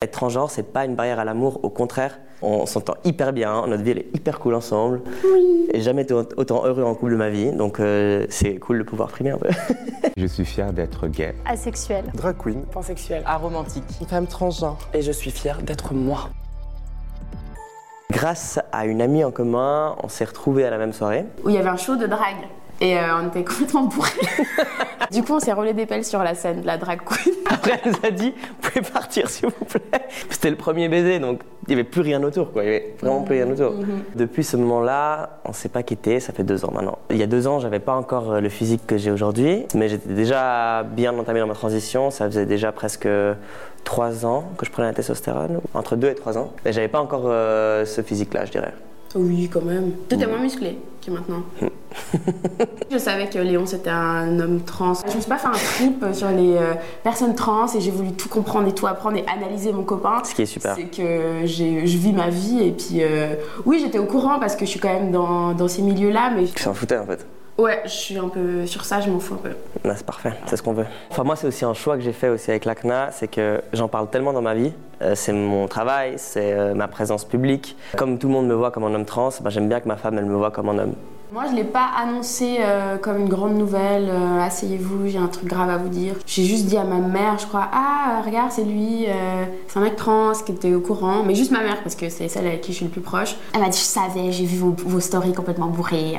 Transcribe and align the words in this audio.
Être 0.00 0.12
transgenre, 0.12 0.48
c'est 0.48 0.72
pas 0.72 0.84
une 0.84 0.94
barrière 0.94 1.18
à 1.18 1.24
l'amour, 1.24 1.58
au 1.64 1.70
contraire, 1.70 2.20
on 2.40 2.66
s'entend 2.66 2.94
hyper 3.02 3.32
bien, 3.32 3.66
notre 3.66 3.82
vie 3.82 3.90
elle 3.90 3.98
est 3.98 4.14
hyper 4.14 4.38
cool 4.38 4.54
ensemble. 4.54 5.02
Oui. 5.24 5.66
Et 5.72 5.80
jamais 5.80 6.02
été 6.02 6.14
autant 6.14 6.64
heureux 6.64 6.84
en 6.84 6.94
couple 6.94 7.10
de 7.10 7.16
ma 7.16 7.30
vie, 7.30 7.50
donc 7.50 7.80
euh, 7.80 8.24
c'est 8.28 8.58
cool 8.58 8.78
de 8.78 8.84
pouvoir 8.84 9.08
primer 9.08 9.30
un 9.30 9.38
peu. 9.38 9.48
Je 10.16 10.26
suis 10.26 10.44
fier 10.44 10.72
d'être 10.72 11.08
gay. 11.08 11.34
Asexuel. 11.44 12.04
Drag 12.14 12.36
queen. 12.36 12.62
Pansexuel. 12.66 13.24
Aromantique. 13.26 13.82
Femme 14.08 14.28
transgenre. 14.28 14.78
Et 14.94 15.02
je 15.02 15.10
suis 15.10 15.32
fier 15.32 15.60
d'être 15.62 15.92
moi. 15.92 16.28
Grâce 18.12 18.60
à 18.70 18.86
une 18.86 19.02
amie 19.02 19.24
en 19.24 19.32
commun, 19.32 19.96
on 20.04 20.08
s'est 20.08 20.26
retrouvés 20.26 20.64
à 20.64 20.70
la 20.70 20.78
même 20.78 20.92
soirée. 20.92 21.26
Où 21.42 21.48
il 21.48 21.56
y 21.56 21.58
avait 21.58 21.70
un 21.70 21.76
show 21.76 21.96
de 21.96 22.06
drague. 22.06 22.46
Et 22.80 22.96
euh, 22.96 23.20
on 23.20 23.28
était 23.28 23.44
complètement 23.44 23.84
bourrés. 23.84 24.10
du 25.10 25.22
coup, 25.22 25.34
on 25.34 25.40
s'est 25.40 25.52
roulé 25.52 25.72
des 25.72 25.86
pelles 25.86 26.04
sur 26.04 26.22
la 26.22 26.34
scène 26.34 26.60
de 26.60 26.66
la 26.66 26.78
drag 26.78 27.00
queen. 27.04 27.34
Après, 27.50 27.80
elle 27.82 27.90
nous 27.90 27.98
a 28.04 28.10
dit 28.10 28.30
Vous 28.30 28.70
pouvez 28.70 28.82
partir, 28.82 29.28
s'il 29.28 29.48
vous 29.48 29.64
plaît. 29.64 29.80
C'était 30.30 30.50
le 30.50 30.56
premier 30.56 30.88
baiser, 30.88 31.18
donc 31.18 31.42
il 31.66 31.74
n'y 31.74 31.80
avait 31.80 31.88
plus 31.88 32.02
rien 32.02 32.22
autour, 32.22 32.52
quoi. 32.52 32.62
Il 32.62 32.70
n'y 32.70 32.76
avait 32.76 32.94
vraiment 33.00 33.22
plus 33.22 33.34
rien 33.34 33.50
autour. 33.50 33.74
Depuis 34.14 34.44
ce 34.44 34.56
moment-là, 34.56 35.40
on 35.44 35.50
ne 35.50 35.54
s'est 35.54 35.68
pas 35.68 35.82
quitté, 35.82 36.20
ça 36.20 36.32
fait 36.32 36.44
deux 36.44 36.64
ans 36.64 36.70
maintenant. 36.72 36.98
Il 37.10 37.16
y 37.16 37.22
a 37.22 37.26
deux 37.26 37.46
ans, 37.48 37.58
j'avais 37.58 37.80
pas 37.80 37.94
encore 37.94 38.32
euh, 38.32 38.40
le 38.40 38.48
physique 38.48 38.86
que 38.86 38.96
j'ai 38.96 39.10
aujourd'hui, 39.10 39.66
mais 39.74 39.88
j'étais 39.88 40.12
déjà 40.12 40.84
bien 40.84 41.16
entamé 41.18 41.40
dans 41.40 41.46
ma 41.46 41.54
transition. 41.54 42.10
Ça 42.10 42.26
faisait 42.26 42.46
déjà 42.46 42.70
presque 42.70 43.08
trois 43.82 44.24
ans 44.24 44.44
que 44.56 44.64
je 44.64 44.70
prenais 44.70 44.88
la 44.88 44.94
testostérone, 44.94 45.60
entre 45.74 45.96
deux 45.96 46.08
et 46.08 46.14
trois 46.14 46.38
ans. 46.38 46.52
Mais 46.64 46.72
j'avais 46.72 46.88
pas 46.88 47.00
encore 47.00 47.24
euh, 47.24 47.84
ce 47.84 48.02
physique-là, 48.02 48.44
je 48.44 48.52
dirais. 48.52 48.72
Oui, 49.14 49.48
quand 49.52 49.62
même. 49.62 49.92
Tout 50.08 50.20
est 50.20 50.26
moins 50.26 50.38
musclé 50.40 50.78
que 51.04 51.10
maintenant. 51.10 51.42
je 52.90 52.98
savais 52.98 53.28
que 53.28 53.38
Léon 53.38 53.64
c'était 53.66 53.90
un 53.90 54.38
homme 54.40 54.60
trans. 54.62 54.92
Je 55.08 55.14
me 55.16 55.20
suis 55.20 55.28
pas 55.28 55.38
fait 55.38 55.48
un 55.48 55.52
trip 55.52 56.04
sur 56.12 56.28
les 56.30 56.54
euh, 56.56 56.74
personnes 57.02 57.34
trans 57.34 57.66
et 57.74 57.80
j'ai 57.80 57.90
voulu 57.90 58.12
tout 58.12 58.28
comprendre 58.28 58.68
et 58.68 58.74
tout 58.74 58.86
apprendre 58.86 59.16
et 59.16 59.24
analyser 59.26 59.72
mon 59.72 59.82
copain. 59.84 60.22
Ce 60.24 60.34
qui 60.34 60.42
est 60.42 60.46
super. 60.46 60.74
C'est 60.74 60.84
que 60.84 61.46
je 61.46 61.96
vis 61.96 62.12
ma 62.12 62.28
vie 62.28 62.62
et 62.62 62.72
puis 62.72 63.02
euh, 63.02 63.34
oui 63.64 63.80
j'étais 63.82 63.98
au 63.98 64.04
courant 64.04 64.38
parce 64.38 64.54
que 64.56 64.64
je 64.66 64.70
suis 64.70 64.80
quand 64.80 64.92
même 64.92 65.10
dans, 65.10 65.52
dans 65.54 65.68
ces 65.68 65.82
milieux-là 65.82 66.30
mais 66.36 66.44
Tu 66.44 66.62
s'en 66.62 66.74
foutais 66.74 66.98
en 66.98 67.06
fait. 67.06 67.26
ouais 67.56 67.80
je 67.84 67.90
suis 67.90 68.18
un 68.18 68.28
peu 68.28 68.66
sur 68.66 68.84
ça 68.84 69.00
je 69.00 69.08
m'en 69.10 69.18
fous 69.18 69.34
un 69.34 69.38
peu. 69.38 69.50
Là, 69.88 69.94
c'est 69.96 70.06
parfait, 70.06 70.34
c'est 70.46 70.56
ce 70.56 70.62
qu'on 70.62 70.74
veut. 70.74 70.86
Enfin, 71.10 71.24
moi, 71.24 71.36
c'est 71.36 71.46
aussi 71.46 71.64
un 71.64 71.72
choix 71.74 71.96
que 71.96 72.02
j'ai 72.02 72.12
fait 72.12 72.28
aussi 72.28 72.50
avec 72.50 72.64
l'ACNA, 72.66 73.10
c'est 73.12 73.28
que 73.28 73.60
j'en 73.72 73.88
parle 73.88 74.10
tellement 74.10 74.32
dans 74.34 74.42
ma 74.42 74.54
vie. 74.54 74.72
Euh, 75.00 75.14
c'est 75.14 75.32
mon 75.32 75.68
travail, 75.68 76.14
c'est 76.16 76.52
euh, 76.52 76.74
ma 76.74 76.88
présence 76.88 77.24
publique. 77.24 77.76
Comme 77.96 78.18
tout 78.18 78.26
le 78.28 78.32
monde 78.34 78.46
me 78.48 78.54
voit 78.54 78.70
comme 78.70 78.84
un 78.84 78.94
homme 78.94 79.04
trans, 79.04 79.30
ben, 79.40 79.50
j'aime 79.50 79.68
bien 79.68 79.80
que 79.80 79.88
ma 79.88 79.96
femme, 79.96 80.18
elle 80.18 80.26
me 80.26 80.34
voit 80.36 80.50
comme 80.50 80.68
un 80.70 80.78
homme. 80.78 80.94
Moi, 81.30 81.44
je 81.50 81.54
l'ai 81.56 81.64
pas 81.64 81.88
annoncé 82.02 82.56
euh, 82.60 82.96
comme 82.96 83.18
une 83.18 83.28
grande 83.28 83.54
nouvelle. 83.54 84.08
euh, 84.08 84.40
Asseyez-vous, 84.40 85.08
j'ai 85.08 85.18
un 85.18 85.26
truc 85.26 85.46
grave 85.46 85.68
à 85.68 85.76
vous 85.76 85.90
dire. 85.90 86.14
J'ai 86.24 86.44
juste 86.44 86.64
dit 86.64 86.78
à 86.78 86.84
ma 86.84 86.96
mère, 87.00 87.36
je 87.38 87.46
crois, 87.46 87.68
ah, 87.70 88.22
regarde, 88.24 88.50
c'est 88.50 88.64
lui, 88.64 89.04
euh, 89.06 89.44
c'est 89.66 89.78
un 89.78 89.82
mec 89.82 89.94
trans 89.96 90.32
qui 90.32 90.52
était 90.52 90.72
au 90.74 90.80
courant. 90.80 91.22
Mais 91.26 91.34
juste 91.34 91.50
ma 91.50 91.60
mère, 91.60 91.82
parce 91.82 91.96
que 91.96 92.08
c'est 92.08 92.28
celle 92.28 92.46
avec 92.46 92.62
qui 92.62 92.72
je 92.72 92.76
suis 92.78 92.86
le 92.86 92.90
plus 92.90 93.02
proche. 93.02 93.36
Elle 93.52 93.60
m'a 93.60 93.68
dit, 93.68 93.76
je 93.78 93.82
savais, 93.84 94.32
j'ai 94.32 94.46
vu 94.46 94.56
vos, 94.56 94.74
vos 94.86 95.00
stories 95.00 95.34
complètement 95.34 95.66
bourrées. 95.66 96.14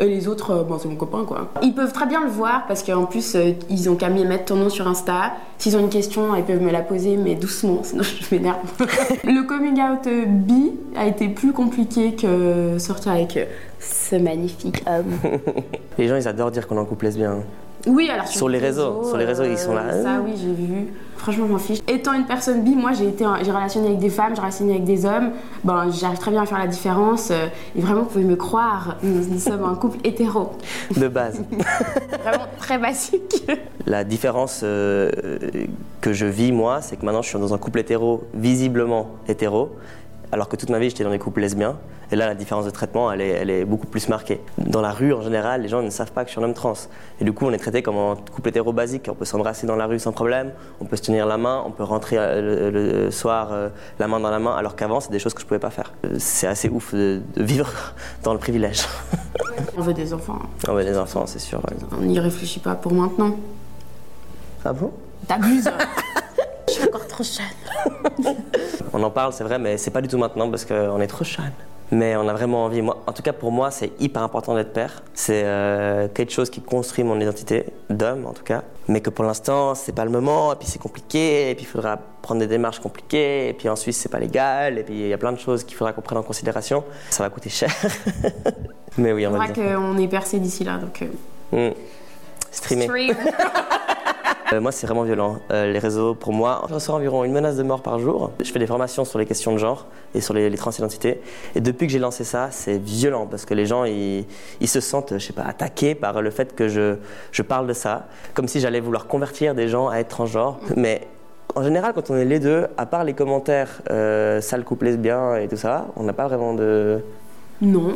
Et 0.00 0.06
les 0.06 0.28
autres, 0.28 0.52
euh, 0.52 0.62
bon, 0.62 0.78
c'est 0.78 0.88
mon 0.88 0.94
copain, 0.94 1.24
quoi. 1.24 1.50
Ils 1.60 1.74
peuvent 1.74 1.92
très 1.92 2.06
bien 2.06 2.22
le 2.22 2.30
voir, 2.30 2.66
parce 2.68 2.84
qu'en 2.84 3.04
plus, 3.04 3.34
euh, 3.34 3.52
ils 3.68 3.90
ont 3.90 3.96
qu'à 3.96 4.10
me 4.10 4.24
mettre 4.24 4.46
ton 4.46 4.56
nom 4.56 4.68
sur 4.68 4.86
Insta. 4.86 5.32
S'ils 5.58 5.76
ont 5.76 5.80
une 5.80 5.88
question, 5.88 6.36
ils 6.36 6.44
peuvent 6.44 6.62
me 6.62 6.70
la 6.70 6.82
poser, 6.82 7.16
mais 7.16 7.34
doucement, 7.34 7.80
sinon 7.82 8.04
je 8.30 8.34
m'énerve. 8.34 8.58
le 9.24 9.42
coming 9.42 9.80
out 9.80 10.06
euh, 10.06 10.24
bi 10.26 10.72
a 10.96 11.06
été 11.06 11.28
plus 11.28 11.52
compliqué 11.52 12.14
que 12.14 12.78
sortir 12.78 13.12
avec 13.12 13.38
ce 13.80 14.16
magnifique 14.16 14.84
homme. 14.86 15.18
Les 15.98 16.06
gens, 16.06 16.16
ils 16.16 16.28
adorent 16.28 16.52
dire 16.52 16.68
qu'on 16.68 16.76
est 16.76 16.80
en 16.80 16.84
couple 16.84 17.06
lesbien. 17.06 17.38
Oui, 17.86 18.10
alors 18.10 18.26
Sur 18.26 18.48
les 18.48 18.58
réseaux, 18.58 19.04
sur 19.04 19.16
les 19.16 19.24
réseaux, 19.24 19.44
ils 19.44 19.56
sont 19.58 19.74
là. 19.74 19.82
euh, 19.92 20.02
Ça, 20.02 20.20
oui, 20.24 20.32
j'ai 20.36 20.52
vu. 20.52 20.88
Franchement, 21.16 21.46
je 21.46 21.52
m'en 21.52 21.58
fiche. 21.58 21.78
Étant 21.88 22.12
une 22.12 22.26
personne 22.26 22.62
bi, 22.62 22.74
moi, 22.74 22.92
j'ai 22.92 23.08
été, 23.08 23.24
j'ai 23.42 23.50
relationné 23.50 23.88
avec 23.88 23.98
des 23.98 24.10
femmes, 24.10 24.34
j'ai 24.34 24.40
relationné 24.40 24.72
avec 24.72 24.84
des 24.84 25.04
hommes. 25.04 25.30
Ben, 25.64 25.90
j'arrive 25.90 26.18
très 26.18 26.30
bien 26.30 26.42
à 26.42 26.46
faire 26.46 26.58
la 26.58 26.66
différence. 26.66 27.30
euh, 27.30 27.46
Et 27.76 27.80
vraiment, 27.80 28.02
vous 28.02 28.08
pouvez 28.08 28.24
me 28.24 28.36
croire, 28.36 28.96
nous, 29.02 29.24
nous 29.28 29.38
sommes 29.38 29.64
un 29.64 29.74
couple 29.74 29.98
hétéro. 30.04 30.50
De 30.96 31.08
base. 31.08 31.42
Vraiment 32.22 32.46
très 32.58 32.78
basique. 32.78 33.44
La 33.86 34.04
différence 34.04 34.60
euh, 34.62 35.10
que 36.00 36.12
je 36.12 36.26
vis, 36.26 36.52
moi, 36.52 36.80
c'est 36.82 36.96
que 36.96 37.04
maintenant, 37.04 37.22
je 37.22 37.28
suis 37.28 37.38
dans 37.38 37.52
un 37.54 37.58
couple 37.58 37.80
hétéro, 37.80 38.22
visiblement 38.34 39.08
hétéro, 39.28 39.70
alors 40.32 40.48
que 40.48 40.56
toute 40.56 40.70
ma 40.70 40.78
vie, 40.78 40.90
j'étais 40.90 41.04
dans 41.04 41.10
des 41.10 41.18
couples 41.18 41.40
lesbiens. 41.40 41.76
Et 42.10 42.16
là, 42.16 42.26
la 42.26 42.34
différence 42.34 42.64
de 42.64 42.70
traitement, 42.70 43.12
elle 43.12 43.20
est, 43.20 43.28
elle 43.28 43.50
est 43.50 43.64
beaucoup 43.66 43.86
plus 43.86 44.08
marquée. 44.08 44.40
Dans 44.56 44.80
la 44.80 44.92
rue, 44.92 45.12
en 45.12 45.20
général, 45.22 45.60
les 45.62 45.68
gens 45.68 45.82
ne 45.82 45.90
savent 45.90 46.12
pas 46.12 46.22
que 46.24 46.28
je 46.28 46.32
suis 46.32 46.40
un 46.40 46.44
homme 46.44 46.54
trans. 46.54 46.72
Et 47.20 47.24
du 47.24 47.32
coup, 47.34 47.44
on 47.46 47.52
est 47.52 47.58
traité 47.58 47.82
comme 47.82 47.96
un 47.96 48.16
couple 48.32 48.48
hétéro 48.48 48.72
basique. 48.72 49.08
On 49.10 49.14
peut 49.14 49.26
s'embrasser 49.26 49.66
dans 49.66 49.76
la 49.76 49.86
rue 49.86 49.98
sans 49.98 50.12
problème, 50.12 50.52
on 50.80 50.86
peut 50.86 50.96
se 50.96 51.02
tenir 51.02 51.26
la 51.26 51.36
main, 51.36 51.62
on 51.66 51.70
peut 51.70 51.82
rentrer 51.84 52.16
euh, 52.18 52.70
le, 52.70 53.04
le 53.04 53.10
soir 53.10 53.48
euh, 53.52 53.68
la 53.98 54.08
main 54.08 54.20
dans 54.20 54.30
la 54.30 54.38
main, 54.38 54.54
alors 54.56 54.74
qu'avant, 54.76 55.00
c'est 55.00 55.10
des 55.10 55.18
choses 55.18 55.34
que 55.34 55.40
je 55.42 55.46
pouvais 55.46 55.58
pas 55.60 55.70
faire. 55.70 55.92
Euh, 56.06 56.16
C'est 56.18 56.46
assez 56.46 56.68
ouf 56.70 56.94
de, 56.94 57.20
de 57.36 57.42
vivre 57.42 57.68
dans 58.22 58.32
le 58.32 58.38
privilège. 58.38 58.86
On 59.76 59.82
veut 59.82 59.94
des 59.94 60.14
enfants. 60.14 60.38
Ah 60.66 60.74
ouais, 60.74 60.84
les 60.84 60.96
enfants, 60.96 61.26
c'est 61.26 61.38
sûr. 61.40 61.58
ouais. 61.58 61.76
On 61.98 62.02
n'y 62.04 62.18
réfléchit 62.20 62.60
pas 62.60 62.74
pour 62.74 62.92
maintenant. 62.94 63.36
Ah 64.64 64.72
bon? 64.72 64.92
T'abuses. 65.26 65.70
Je 66.78 66.82
suis 66.84 66.88
encore 66.88 67.06
trop 67.08 67.24
jeune. 67.24 68.34
On 68.92 69.02
en 69.02 69.10
parle, 69.10 69.32
c'est 69.32 69.44
vrai, 69.44 69.58
mais 69.58 69.76
c'est 69.78 69.90
pas 69.90 70.00
du 70.00 70.08
tout 70.08 70.18
maintenant 70.18 70.48
parce 70.48 70.64
qu'on 70.64 71.00
est 71.00 71.06
trop 71.08 71.24
jeune. 71.24 71.50
Mais 71.90 72.16
on 72.16 72.28
a 72.28 72.34
vraiment 72.34 72.66
envie. 72.66 72.82
Moi, 72.82 73.02
en 73.06 73.12
tout 73.12 73.22
cas, 73.22 73.32
pour 73.32 73.50
moi, 73.50 73.70
c'est 73.70 73.92
hyper 73.98 74.22
important 74.22 74.54
d'être 74.54 74.74
père. 74.74 75.02
C'est 75.14 75.42
euh, 75.44 76.06
quelque 76.08 76.32
chose 76.32 76.50
qui 76.50 76.60
construit 76.60 77.02
mon 77.02 77.18
identité 77.18 77.64
d'homme, 77.88 78.26
en 78.26 78.32
tout 78.34 78.42
cas. 78.44 78.62
Mais 78.88 79.00
que 79.00 79.08
pour 79.08 79.24
l'instant, 79.24 79.74
c'est 79.74 79.94
pas 79.94 80.04
le 80.04 80.10
moment. 80.10 80.52
Et 80.52 80.56
puis 80.56 80.68
c'est 80.68 80.78
compliqué. 80.78 81.50
Et 81.50 81.54
puis 81.54 81.64
il 81.64 81.66
faudra 81.66 81.98
prendre 82.20 82.40
des 82.40 82.46
démarches 82.46 82.80
compliquées. 82.80 83.48
Et 83.48 83.52
puis 83.54 83.70
en 83.70 83.76
Suisse, 83.76 83.96
c'est 83.96 84.10
pas 84.10 84.18
légal. 84.18 84.76
Et 84.78 84.82
puis 84.82 84.94
il 85.00 85.08
y 85.08 85.14
a 85.14 85.18
plein 85.18 85.32
de 85.32 85.38
choses 85.38 85.64
qu'il 85.64 85.78
faudra 85.78 85.94
qu'on 85.94 86.02
prenne 86.02 86.18
en 86.18 86.22
considération. 86.22 86.84
Ça 87.08 87.22
va 87.22 87.30
coûter 87.30 87.48
cher. 87.48 87.70
mais 88.98 89.12
oui, 89.12 89.26
on 89.26 89.30
va 89.30 89.48
qu'on 89.48 89.96
ait 89.96 90.08
percé 90.08 90.38
d'ici 90.38 90.64
là. 90.64 90.76
Donc, 90.76 91.00
euh, 91.00 91.06
Hmm. 91.50 91.72
Streamer. 92.50 92.84
stream. 92.84 93.16
Euh, 94.52 94.60
moi, 94.60 94.72
c'est 94.72 94.86
vraiment 94.86 95.02
violent. 95.02 95.38
Euh, 95.50 95.72
les 95.72 95.78
réseaux, 95.78 96.14
pour 96.14 96.32
moi, 96.32 96.64
je 96.68 96.74
reçois 96.74 96.94
environ 96.94 97.24
une 97.24 97.32
menace 97.32 97.56
de 97.56 97.62
mort 97.62 97.82
par 97.82 97.98
jour. 97.98 98.32
Je 98.42 98.50
fais 98.50 98.58
des 98.58 98.66
formations 98.66 99.04
sur 99.04 99.18
les 99.18 99.26
questions 99.26 99.52
de 99.52 99.58
genre 99.58 99.86
et 100.14 100.20
sur 100.20 100.34
les, 100.34 100.50
transidentités. 100.56 101.20
Et 101.54 101.60
depuis 101.60 101.86
que 101.86 101.92
j'ai 101.92 101.98
lancé 101.98 102.24
ça, 102.24 102.48
c'est 102.50 102.78
violent 102.78 103.26
parce 103.26 103.44
que 103.44 103.54
les 103.54 103.66
gens, 103.66 103.84
ils, 103.84 104.24
se 104.66 104.80
sentent, 104.80 105.14
je 105.14 105.18
sais 105.18 105.32
pas, 105.32 105.42
attaqués 105.42 105.94
par 105.94 106.22
le 106.22 106.30
fait 106.30 106.54
que 106.54 106.68
je, 106.68 106.96
je 107.30 107.42
parle 107.42 107.66
de 107.66 107.72
ça. 107.74 108.06
Comme 108.34 108.48
si 108.48 108.60
j'allais 108.60 108.80
vouloir 108.80 109.06
convertir 109.06 109.54
des 109.54 109.68
gens 109.68 109.88
à 109.88 109.98
être 109.98 110.08
transgenres. 110.08 110.58
Mais 110.76 111.06
en 111.54 111.62
général, 111.62 111.92
quand 111.94 112.10
on 112.10 112.16
est 112.16 112.24
les 112.24 112.40
deux, 112.40 112.66
à 112.76 112.86
part 112.86 113.04
les 113.04 113.14
commentaires, 113.14 113.82
euh, 113.90 114.40
couple 114.64 114.86
lesbien 114.86 115.36
et 115.36 115.48
tout 115.48 115.56
ça, 115.56 115.86
on 115.96 116.04
n'a 116.04 116.12
pas 116.12 116.26
vraiment 116.26 116.54
de. 116.54 117.00
Non. 117.60 117.94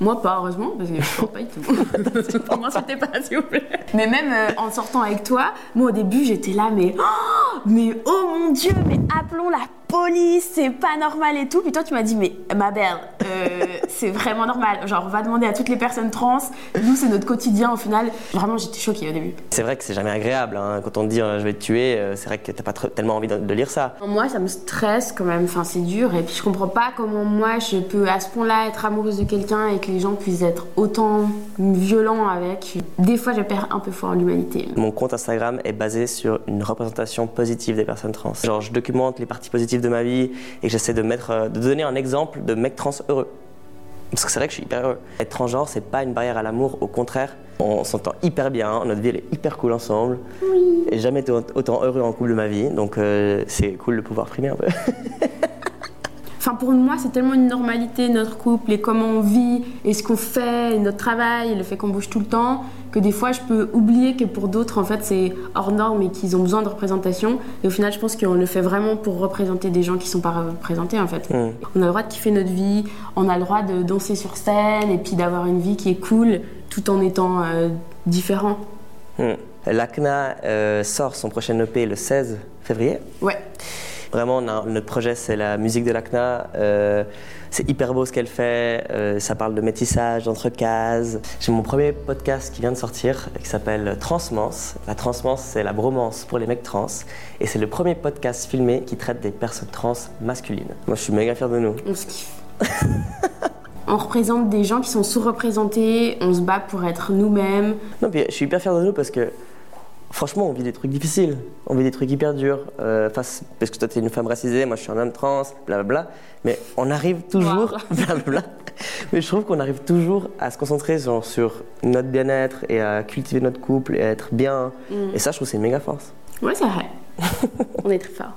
Moi 0.00 0.22
pas, 0.22 0.36
heureusement, 0.38 0.72
parce 0.78 0.90
que 0.90 1.00
je 1.00 1.16
porte 1.16 1.32
pas 1.32 1.40
du 1.40 1.46
tout. 1.48 2.38
Pour 2.46 2.58
m'insultez 2.58 2.96
pas, 2.96 3.08
s'il 3.20 3.38
vous 3.38 3.42
plaît. 3.42 3.68
Mais 3.94 4.06
même 4.06 4.32
euh, 4.32 4.50
en 4.56 4.70
sortant 4.70 5.02
avec 5.02 5.24
toi, 5.24 5.52
moi 5.74 5.88
au 5.88 5.90
début 5.90 6.24
j'étais 6.24 6.52
là, 6.52 6.70
mais 6.72 6.94
oh, 6.98 7.60
mais 7.66 8.00
oh 8.06 8.28
mon 8.28 8.52
dieu, 8.52 8.70
mais 8.86 9.00
appelons 9.18 9.50
la 9.50 9.66
police, 9.88 10.50
c'est 10.54 10.70
pas 10.70 10.96
normal 10.98 11.36
et 11.36 11.48
tout. 11.48 11.62
Puis 11.62 11.72
toi 11.72 11.82
tu 11.82 11.94
m'as 11.94 12.02
dit, 12.02 12.14
mais 12.14 12.36
ma 12.54 12.70
belle, 12.70 12.98
c'est 13.88 14.10
vraiment 14.10 14.46
normal. 14.46 14.86
Genre, 14.86 15.02
on 15.06 15.10
va 15.10 15.22
demander 15.22 15.46
à 15.46 15.52
toutes 15.52 15.68
les 15.68 15.76
personnes 15.76 16.10
trans, 16.10 16.38
nous 16.82 16.96
c'est 16.96 17.08
notre 17.08 17.26
quotidien 17.26 17.72
au 17.72 17.76
final. 17.76 18.10
Vraiment, 18.32 18.58
j'étais 18.58 18.78
choquée 18.78 19.08
au 19.08 19.12
début. 19.12 19.34
C'est 19.50 19.62
vrai 19.62 19.76
que 19.76 19.84
c'est 19.84 19.94
jamais 19.94 20.10
agréable. 20.10 20.56
hein. 20.56 20.80
Quand 20.82 20.96
on 20.98 21.04
te 21.04 21.08
dit 21.08 21.20
euh, 21.20 21.38
je 21.38 21.44
vais 21.44 21.54
te 21.54 21.62
tuer, 21.62 21.96
euh, 21.96 22.16
c'est 22.16 22.26
vrai 22.26 22.38
que 22.38 22.52
t'as 22.52 22.62
pas 22.62 22.72
tellement 22.72 23.16
envie 23.16 23.28
de, 23.28 23.54
lire 23.54 23.70
ça. 23.70 23.96
Moi, 24.06 24.28
ça 24.28 24.38
me 24.38 24.46
stresse 24.46 25.12
quand 25.12 25.24
même, 25.24 25.44
enfin, 25.44 25.64
c'est 25.64 25.80
dur. 25.80 26.14
Et 26.14 26.22
puis, 26.22 26.34
je 26.34 26.42
comprends 26.42 26.68
pas 26.68 26.90
comment 26.96 27.24
moi, 27.24 27.58
je 27.58 27.78
peux 27.78 28.08
à 28.08 28.20
ce 28.20 28.28
point-là 28.28 28.68
être 28.68 28.84
amoureuse 28.84 29.18
de 29.18 29.24
quelqu'un 29.24 29.68
et 29.68 29.78
que 29.78 29.90
les 29.90 30.00
gens 30.00 30.12
puissent 30.12 30.42
être 30.42 30.66
autant 30.76 31.28
violents 31.58 32.28
avec. 32.28 32.78
Des 32.98 33.16
fois, 33.16 33.32
je 33.32 33.42
perds 33.42 33.68
un 33.70 33.80
peu 33.80 33.90
foi 33.90 34.10
en 34.10 34.14
l'humanité. 34.14 34.68
Mon 34.76 34.90
compte 34.90 35.14
Instagram 35.14 35.60
est 35.64 35.72
basé 35.72 36.06
sur 36.06 36.40
une 36.46 36.62
représentation 36.62 37.26
positive 37.26 37.76
des 37.76 37.84
personnes 37.84 38.12
trans. 38.12 38.34
Genre, 38.34 38.60
je 38.60 38.72
documente 38.72 39.18
les 39.18 39.26
parties 39.26 39.50
positives 39.50 39.80
de 39.80 39.88
ma 39.88 40.02
vie 40.02 40.30
et 40.62 40.68
j'essaie 40.68 40.94
de 40.94 41.02
mettre, 41.02 41.30
euh, 41.30 41.48
de 41.48 41.60
donner 41.60 41.82
un 41.82 41.94
exemple 41.94 42.44
de 42.44 42.54
mec 42.54 42.76
trans 42.76 42.90
heureux. 43.08 43.17
Parce 44.10 44.24
que 44.24 44.30
c'est 44.30 44.38
vrai 44.38 44.46
que 44.46 44.52
je 44.52 44.56
suis 44.56 44.64
hyper 44.64 44.84
heureux. 44.84 44.98
Être 45.20 45.28
transgenre, 45.28 45.68
c'est 45.68 45.84
pas 45.84 46.02
une 46.02 46.12
barrière 46.12 46.38
à 46.38 46.42
l'amour, 46.42 46.78
au 46.80 46.86
contraire, 46.86 47.36
on 47.58 47.84
s'entend 47.84 48.12
hyper 48.22 48.50
bien, 48.50 48.84
notre 48.84 49.00
vie 49.00 49.08
elle 49.08 49.16
est 49.16 49.32
hyper 49.32 49.56
cool 49.58 49.72
ensemble. 49.72 50.18
Et 50.90 50.98
jamais 50.98 51.20
été 51.20 51.32
autant 51.32 51.82
heureux 51.82 52.00
en 52.00 52.12
couple 52.12 52.30
de 52.30 52.34
ma 52.34 52.48
vie, 52.48 52.70
donc 52.70 52.96
euh, 52.98 53.44
c'est 53.48 53.72
cool 53.72 53.96
de 53.96 54.00
pouvoir 54.00 54.26
primer 54.26 54.48
un 54.48 54.56
peu. 54.56 54.66
Pour 56.58 56.72
moi, 56.72 56.96
c'est 56.98 57.12
tellement 57.12 57.34
une 57.34 57.46
normalité, 57.46 58.08
notre 58.08 58.36
couple, 58.36 58.72
et 58.72 58.80
comment 58.80 59.06
on 59.06 59.20
vit, 59.20 59.64
et 59.84 59.94
ce 59.94 60.02
qu'on 60.02 60.16
fait, 60.16 60.74
et 60.74 60.78
notre 60.78 60.96
travail, 60.96 61.52
et 61.52 61.54
le 61.54 61.62
fait 61.62 61.76
qu'on 61.76 61.88
bouge 61.88 62.08
tout 62.08 62.18
le 62.18 62.24
temps, 62.24 62.64
que 62.90 62.98
des 62.98 63.12
fois, 63.12 63.32
je 63.32 63.40
peux 63.40 63.68
oublier 63.72 64.16
que 64.16 64.24
pour 64.24 64.48
d'autres, 64.48 64.78
en 64.78 64.84
fait, 64.84 65.00
c'est 65.02 65.32
hors 65.54 65.70
norme 65.70 66.02
et 66.02 66.10
qu'ils 66.10 66.36
ont 66.36 66.40
besoin 66.40 66.62
de 66.62 66.68
représentation. 66.68 67.38
Et 67.62 67.66
au 67.66 67.70
final, 67.70 67.92
je 67.92 67.98
pense 67.98 68.16
qu'on 68.16 68.34
le 68.34 68.46
fait 68.46 68.60
vraiment 68.60 68.96
pour 68.96 69.18
représenter 69.18 69.70
des 69.70 69.82
gens 69.82 69.98
qui 69.98 70.08
sont 70.08 70.20
pas 70.20 70.30
représentés, 70.30 70.98
en 70.98 71.06
fait. 71.06 71.28
On 71.32 71.82
a 71.82 71.84
le 71.84 71.86
droit 71.86 72.02
de 72.02 72.08
kiffer 72.08 72.30
notre 72.30 72.50
vie, 72.50 72.84
on 73.14 73.28
a 73.28 73.36
le 73.36 73.44
droit 73.44 73.62
de 73.62 73.82
danser 73.82 74.16
sur 74.16 74.36
scène, 74.36 74.90
et 74.90 74.98
puis 74.98 75.14
d'avoir 75.14 75.46
une 75.46 75.60
vie 75.60 75.76
qui 75.76 75.90
est 75.90 76.00
cool, 76.00 76.40
tout 76.70 76.90
en 76.90 77.00
étant 77.00 77.42
euh, 77.44 77.68
différent. 78.06 78.58
L'ACNA 79.66 80.36
euh, 80.44 80.82
sort 80.82 81.14
son 81.14 81.28
prochain 81.28 81.58
EP 81.60 81.86
le 81.86 81.96
16 81.96 82.38
février. 82.62 82.98
Ouais. 83.20 83.38
Vraiment, 84.12 84.38
on 84.38 84.48
a- 84.48 84.64
notre 84.66 84.86
projet, 84.86 85.14
c'est 85.14 85.36
la 85.36 85.58
musique 85.58 85.84
de 85.84 85.92
l'ACNA. 85.92 86.46
Euh, 86.54 87.04
c'est 87.50 87.68
hyper 87.68 87.92
beau 87.92 88.06
ce 88.06 88.12
qu'elle 88.12 88.26
fait. 88.26 88.86
Euh, 88.90 89.20
ça 89.20 89.34
parle 89.34 89.54
de 89.54 89.60
métissage, 89.60 90.24
d'entrecases. 90.24 91.20
J'ai 91.40 91.52
mon 91.52 91.62
premier 91.62 91.92
podcast 91.92 92.54
qui 92.54 92.60
vient 92.62 92.72
de 92.72 92.76
sortir, 92.76 93.28
qui 93.38 93.46
s'appelle 93.48 93.96
Transmance. 94.00 94.76
La 94.86 94.94
transmance, 94.94 95.42
c'est 95.42 95.62
la 95.62 95.72
bromance 95.74 96.24
pour 96.24 96.38
les 96.38 96.46
mecs 96.46 96.62
trans. 96.62 96.86
Et 97.40 97.46
c'est 97.46 97.58
le 97.58 97.66
premier 97.66 97.94
podcast 97.94 98.50
filmé 98.50 98.82
qui 98.82 98.96
traite 98.96 99.20
des 99.20 99.30
personnes 99.30 99.68
trans 99.70 99.92
masculines. 100.22 100.74
Moi, 100.86 100.96
je 100.96 101.02
suis 101.02 101.12
méga 101.12 101.34
fier 101.34 101.48
de 101.48 101.58
nous. 101.58 101.76
On 101.86 101.94
se 101.94 102.06
kiffe. 102.06 102.32
on 103.86 103.96
représente 103.96 104.48
des 104.48 104.64
gens 104.64 104.80
qui 104.80 104.90
sont 104.90 105.02
sous-représentés, 105.02 106.16
on 106.20 106.32
se 106.34 106.40
bat 106.40 106.60
pour 106.60 106.84
être 106.84 107.12
nous-mêmes. 107.12 107.76
Non, 108.02 108.10
puis 108.10 108.24
je 108.28 108.32
suis 108.34 108.46
hyper 108.46 108.60
fier 108.60 108.74
de 108.74 108.82
nous 108.84 108.92
parce 108.92 109.10
que 109.10 109.30
franchement, 110.10 110.48
on 110.48 110.52
vit 110.52 110.62
des 110.62 110.72
trucs 110.72 110.90
difficiles. 110.90 111.36
On 111.66 111.74
vit 111.74 111.84
des 111.84 111.90
trucs 111.90 112.10
hyper 112.10 112.34
durs. 112.34 112.60
euh, 112.80 113.10
face, 113.10 113.42
parce 113.58 113.70
que 113.70 113.78
toi, 113.78 113.88
tu 113.88 113.98
es 113.98 114.02
une 114.02 114.10
femme 114.10 114.26
racisée, 114.26 114.64
moi, 114.66 114.76
je 114.76 114.82
suis 114.82 114.90
un 114.92 114.96
homme 114.98 115.12
trans, 115.12 115.42
blablabla. 115.66 116.10
Mais 116.44 116.58
on 116.76 116.90
arrive 116.90 117.22
toujours. 117.30 117.76
Blablabla. 117.90 118.42
Mais 119.12 119.20
je 119.20 119.26
trouve 119.26 119.44
qu'on 119.44 119.58
arrive 119.60 119.80
toujours 119.80 120.28
à 120.38 120.50
se 120.50 120.58
concentrer 120.58 120.98
sur, 120.98 121.24
sur 121.24 121.62
notre 121.82 122.08
bien-être 122.08 122.64
et 122.68 122.80
à 122.80 123.02
cultiver 123.02 123.40
notre 123.40 123.60
couple 123.60 123.96
et 123.96 124.02
à 124.02 124.10
être 124.10 124.28
bien. 124.32 124.72
Et 125.14 125.18
ça, 125.18 125.32
je 125.32 125.36
trouve 125.38 125.46
que 125.46 125.50
c'est 125.50 125.56
une 125.56 125.62
méga 125.64 125.80
force. 125.80 126.12
Ouais, 126.42 126.54
c'est 126.54 126.64
vrai. 126.66 126.86
on 127.84 127.90
est 127.90 127.98
très 127.98 128.12
fort. 128.12 128.32